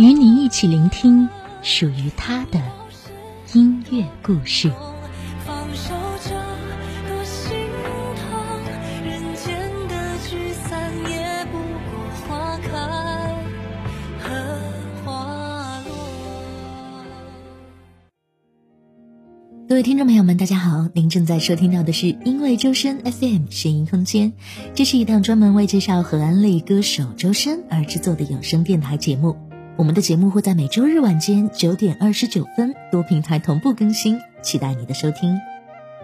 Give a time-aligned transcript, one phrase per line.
[0.00, 1.28] 与你一起聆听
[1.60, 2.58] 属于他的
[3.52, 4.72] 音乐故事。
[19.68, 20.88] 各位听众朋友们，大家好！
[20.94, 24.32] 您正在收听到的是因为周深 FM 声音空间，
[24.74, 29.49] 这是一档专门为介绍和安利歌手周深而制作的有声电台节目。
[29.76, 35.38] 我们的节目会在每周日晚间九点二十九分多平台同步更新，期待你的收听。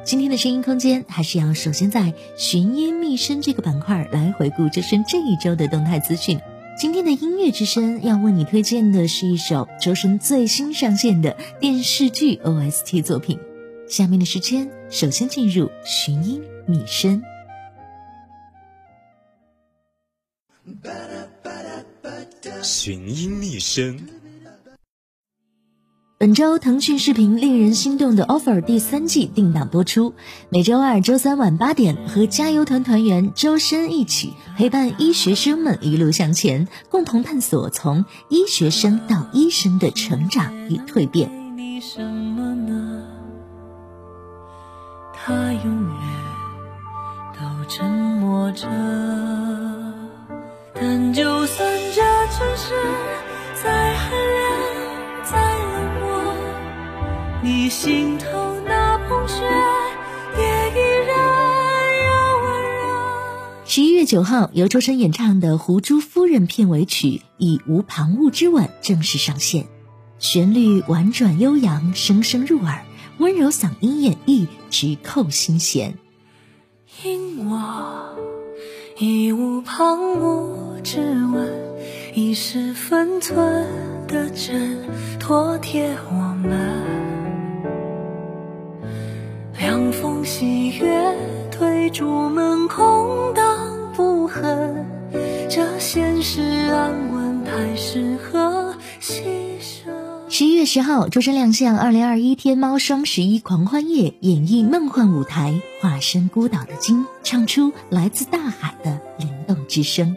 [0.02, 6.40] 今天的声音空间还是要首先在寻音觅声这个板块来回顾周深这一周的动态资讯。
[6.78, 13.38] 今天的音乐之声要为你推荐的是一首周深最新上线的电视剧 OST 作品。
[13.88, 17.22] 下面的时间，首先进入寻音觅声。
[22.66, 23.96] 寻音觅声。
[26.18, 30.14] 本周腾讯视频令人心动的 offer 第三季定档播出，
[30.48, 41.30] 每周二、周三晚八点，和加油团团员周深一起陪伴医学生们一路向前，共同探索从医学生到医生的成长与蜕变。
[45.14, 46.00] 他永远
[47.38, 48.66] 都沉默着，
[50.78, 52.74] 但就算这城市
[53.62, 56.34] 再寒凉、再冷漠，
[57.42, 58.26] 你心头
[58.66, 59.42] 那捧雪
[60.36, 61.16] 也依然
[62.06, 62.10] 有
[62.42, 63.64] 温热。
[63.64, 67.06] 十一月九号，由周深演唱的《胡珠夫人》片尾曲
[67.38, 69.66] 《以无旁骛之吻》正式上线，
[70.18, 72.82] 旋律婉转悠扬，声声入耳。
[73.18, 75.96] 温柔嗓音演绎，直扣心弦。
[77.02, 78.14] 因我
[78.98, 81.52] 义无旁骛之吻，
[82.14, 83.66] 已是分寸
[84.06, 84.78] 的针，
[85.18, 86.56] 妥帖我们。
[89.58, 91.12] 凉风细月，
[91.50, 94.86] 推朱门，空荡不恨。
[95.50, 99.22] 这现实安稳，太适合牺
[99.60, 99.90] 牲。
[100.28, 110.16] 十一月十号，周深亮相二零二一天猫双十一狂欢夜，演绎梦幻舞台，化身孤岛的鲸，唱出来自大海的灵动之声。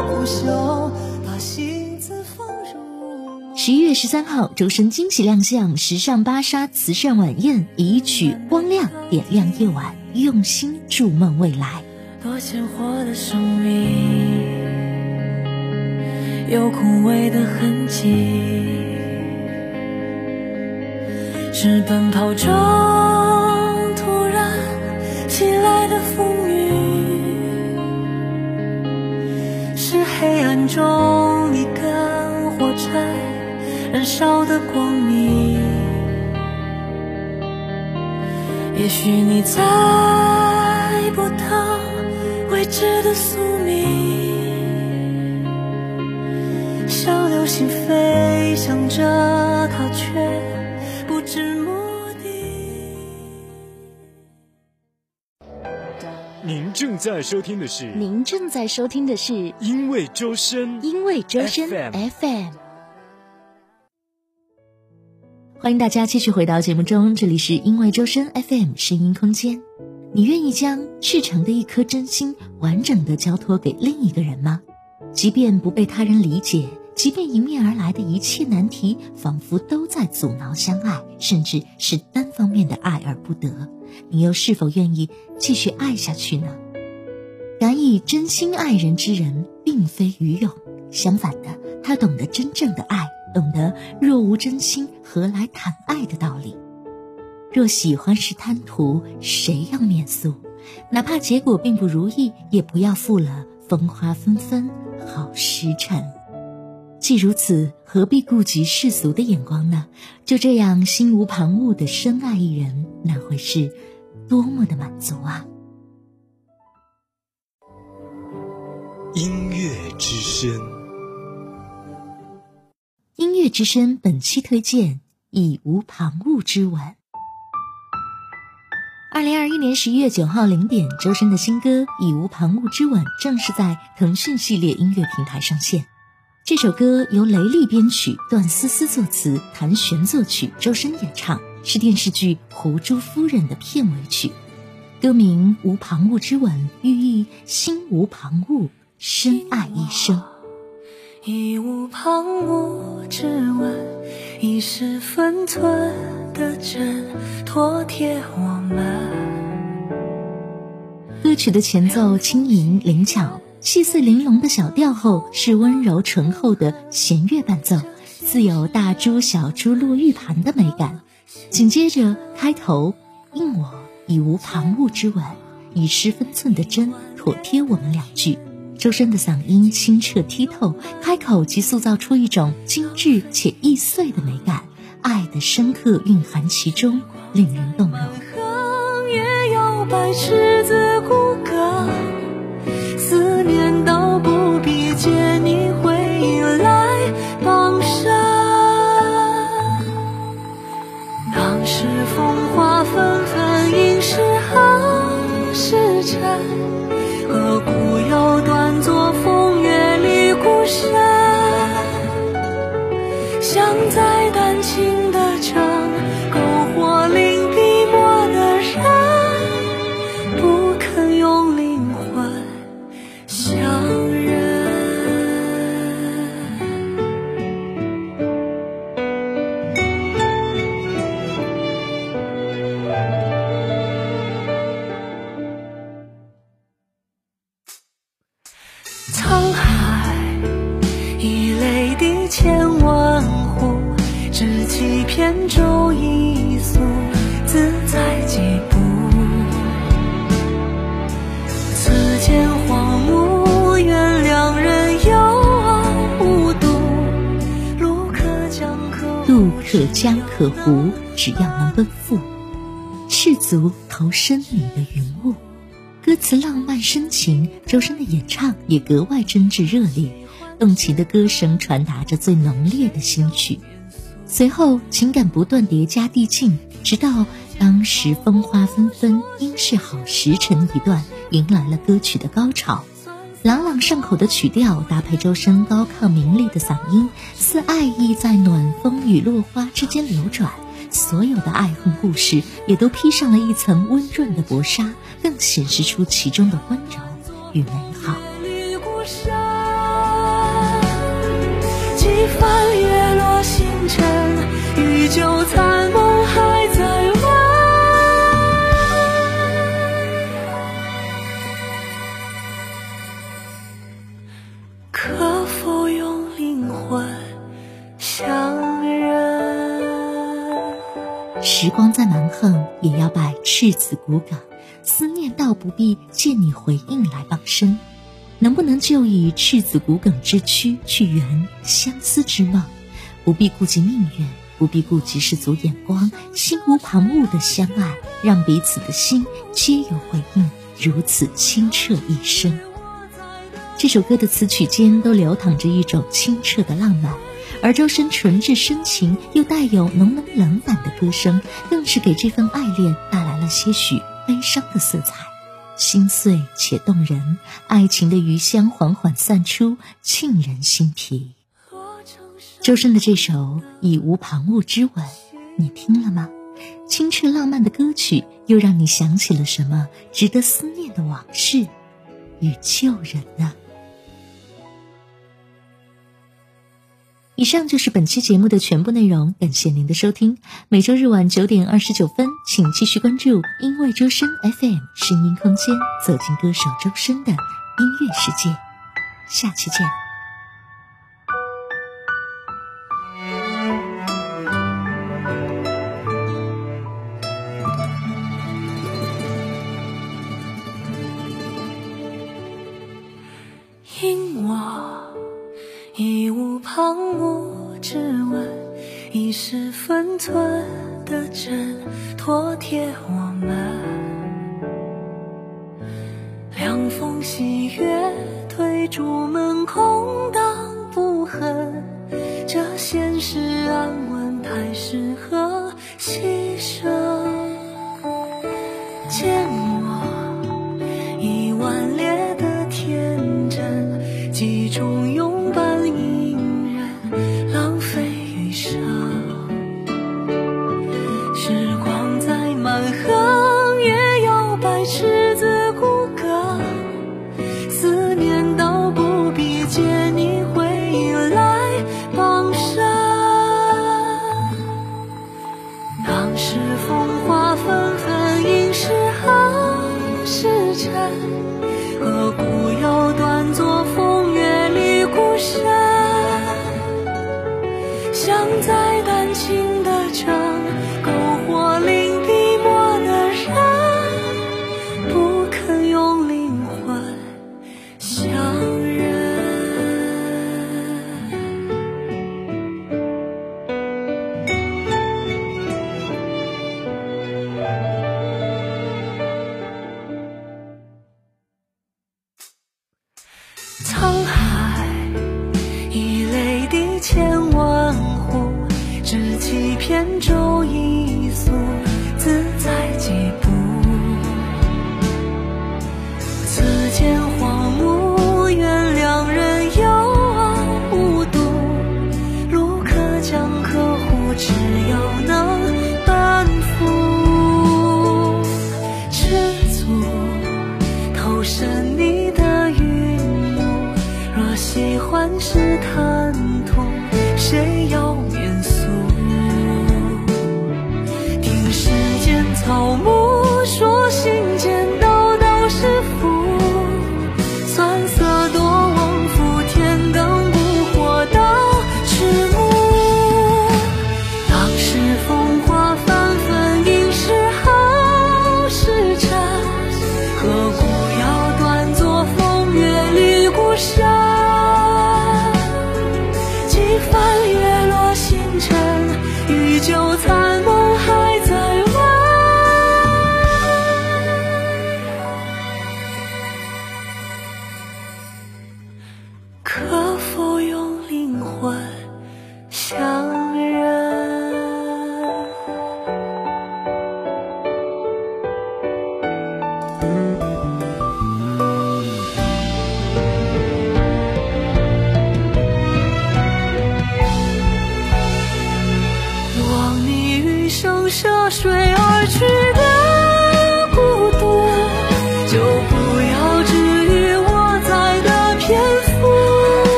[3.55, 11.81] 十一月十三号，周深惊喜亮相时尚芭莎慈善晚宴，以曲《光亮》点亮夜晚，用心筑梦未来。
[12.21, 13.89] 多鲜活的生命。
[16.49, 18.09] 有枯萎的痕迹，
[21.51, 22.47] 是奔跑中
[23.95, 24.51] 突然
[25.27, 26.40] 袭来的风
[30.61, 32.87] 心中一根火柴
[33.91, 35.59] 燃烧的光明。
[38.77, 39.59] 也许你猜
[41.15, 41.79] 不到
[42.51, 45.43] 未知的宿命。
[46.87, 50.40] 像流星飞翔着，它却
[57.01, 62.09] 在收听的是，您正在收听的是，因为周深，因为周深 FM。
[62.09, 62.53] FM
[65.57, 69.63] 欢迎大家继续回到节目中，这里是因为周深 FM 声音空间。
[70.13, 74.61] 你愿意将赤诚的一颗真心完整的交托给另一个人吗？
[75.11, 83.67] 即便不被他人理解，即便迎面而来的一切难题仿佛都在阻挠相爱，甚至是单方面的爱而不得，
[84.11, 85.09] 你又是否愿意
[85.39, 86.55] 继续爱下去呢？
[87.61, 90.49] 敢以真心爱人之人，并非愚勇，
[90.89, 91.49] 相反的，
[91.83, 93.07] 他懂得真正的爱。
[93.35, 93.71] 懂得
[94.01, 96.57] 若无真心，何来谈爱的道理？
[97.53, 100.33] 若喜欢是贪图，谁要免俗？
[100.89, 104.67] 哪怕结果并不如意，也不要负了风花纷纷
[105.05, 106.03] 好时辰。
[106.99, 109.85] 既如此，何必顾及世俗的眼光呢？
[110.25, 113.71] 就这样心无旁骛的深爱一人，那会是
[114.27, 115.45] 多么的满足啊！
[119.13, 120.49] 音乐之声。
[123.17, 124.95] 音乐之声本期推荐
[125.31, 126.81] 《以无旁骛之吻》。
[129.11, 135.85] 二零二一年十一月九号零点，周深的新歌《以无旁骛之吻》正式在腾讯系列音乐平台上线。
[136.45, 144.31] 这首歌由雷厉编曲，段思思作词，谭旋作曲，周深演唱，是电视剧《胡珠夫人》的片尾曲。
[145.01, 146.53] 歌名《无旁骛之吻》，
[146.87, 148.69] 寓意心无旁骛，
[149.03, 150.21] 深爱一生。
[151.25, 153.75] 义无旁骛之吻，
[154.39, 155.91] 已是分寸
[156.35, 157.07] 的针，
[157.43, 158.39] 妥帖我
[158.69, 159.09] 们。
[161.23, 170.99] 歌曲的前奏轻盈灵巧，细碎玲珑的小调后是温柔醇厚的弦乐伴奏，自有大珠小珠落玉盘的美感。
[171.49, 172.93] 紧接着开头
[173.33, 173.73] 应我
[174.05, 175.23] 以无旁骛之吻，
[175.73, 178.37] 以失分寸的针，妥帖我们两句。
[178.81, 180.73] 周深的嗓音清澈剔透，
[181.03, 184.63] 开口即塑造出一种精致且易碎的美感，
[185.03, 186.99] 爱的深刻蕴含其中，
[187.31, 187.99] 令人动容。
[259.71, 262.19] 可江可湖，只要能奔赴，
[263.07, 265.33] 赤足投身你的云雾。
[266.03, 270.11] 歌词浪漫深情，周深的演唱也格外真挚热烈，
[270.59, 273.61] 动情的歌声传达着最浓烈的心曲。
[274.27, 277.25] 随后情感不断叠加递进，直到
[277.57, 282.83] 当时风花纷纷，应是好时辰一段，迎来了歌曲的高潮。
[283.43, 290.51] 朗朗上口的曲调搭配周深高亢明丽的嗓音，似爱意在暖风与落花之间流转。
[290.91, 294.93] 所有的爱恨故事也都披上了一层温润的薄纱，
[295.23, 296.99] 更显示出其中的温柔
[297.53, 297.71] 与美
[298.03, 298.15] 好。
[301.97, 302.07] 几
[302.39, 304.37] 番月落星辰，
[304.77, 305.80] 依旧残
[321.61, 324.39] 时光再蛮横，也要拜赤子骨梗。
[324.81, 327.77] 思念倒不必借你回应来傍身，
[328.39, 332.63] 能不能就以赤子骨梗之躯去圆相思之梦？
[333.23, 334.27] 不必顾及命运，
[334.57, 340.49] 不必顾及世俗眼光，心无旁骛的相爱，让彼此的心皆有回应，
[340.79, 342.59] 如此清澈一生。
[343.77, 347.13] 这首歌的词曲间都流淌着一种清澈的浪漫。
[347.63, 355.13] 而周深纯质深情又带有浓浓冷感的歌声，更是给这份爱恋带来了些许悲伤的色彩。
[355.77, 357.37] 心碎且动人，
[357.67, 361.31] 爱情的余香缓缓散出，沁人心脾。
[362.61, 363.33] 周深的这首
[363.79, 364.91] 《以无旁骛之吻》，
[365.57, 366.29] 你听了吗？
[366.87, 371.67] 清澈浪漫的歌曲，又让你想起了什么值得思念的往事
[372.39, 373.53] 与旧人呢、
[377.41, 380.37] 以上就是本期节目的全部内容，感谢您的收听。
[380.69, 388.55] 每周日晚九点二十九分，请继续关注“因为周深 FM 声音空间”，走进歌手周深的音乐世界。
[389.27, 390.00] 下期见。
[410.21, 410.63] 寸
[411.03, 411.75] 的针
[412.15, 413.11] 妥帖我
[413.43, 413.81] 们。
[416.55, 418.13] 凉风袭月
[418.47, 421.83] 推竹门空荡不恨
[422.47, 425.73] 这现实安稳太适合。
[425.97, 426.40] 心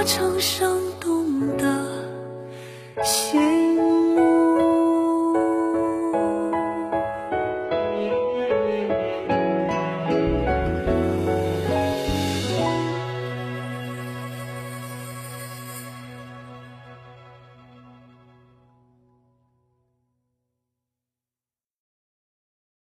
[0.00, 0.99] 我重生。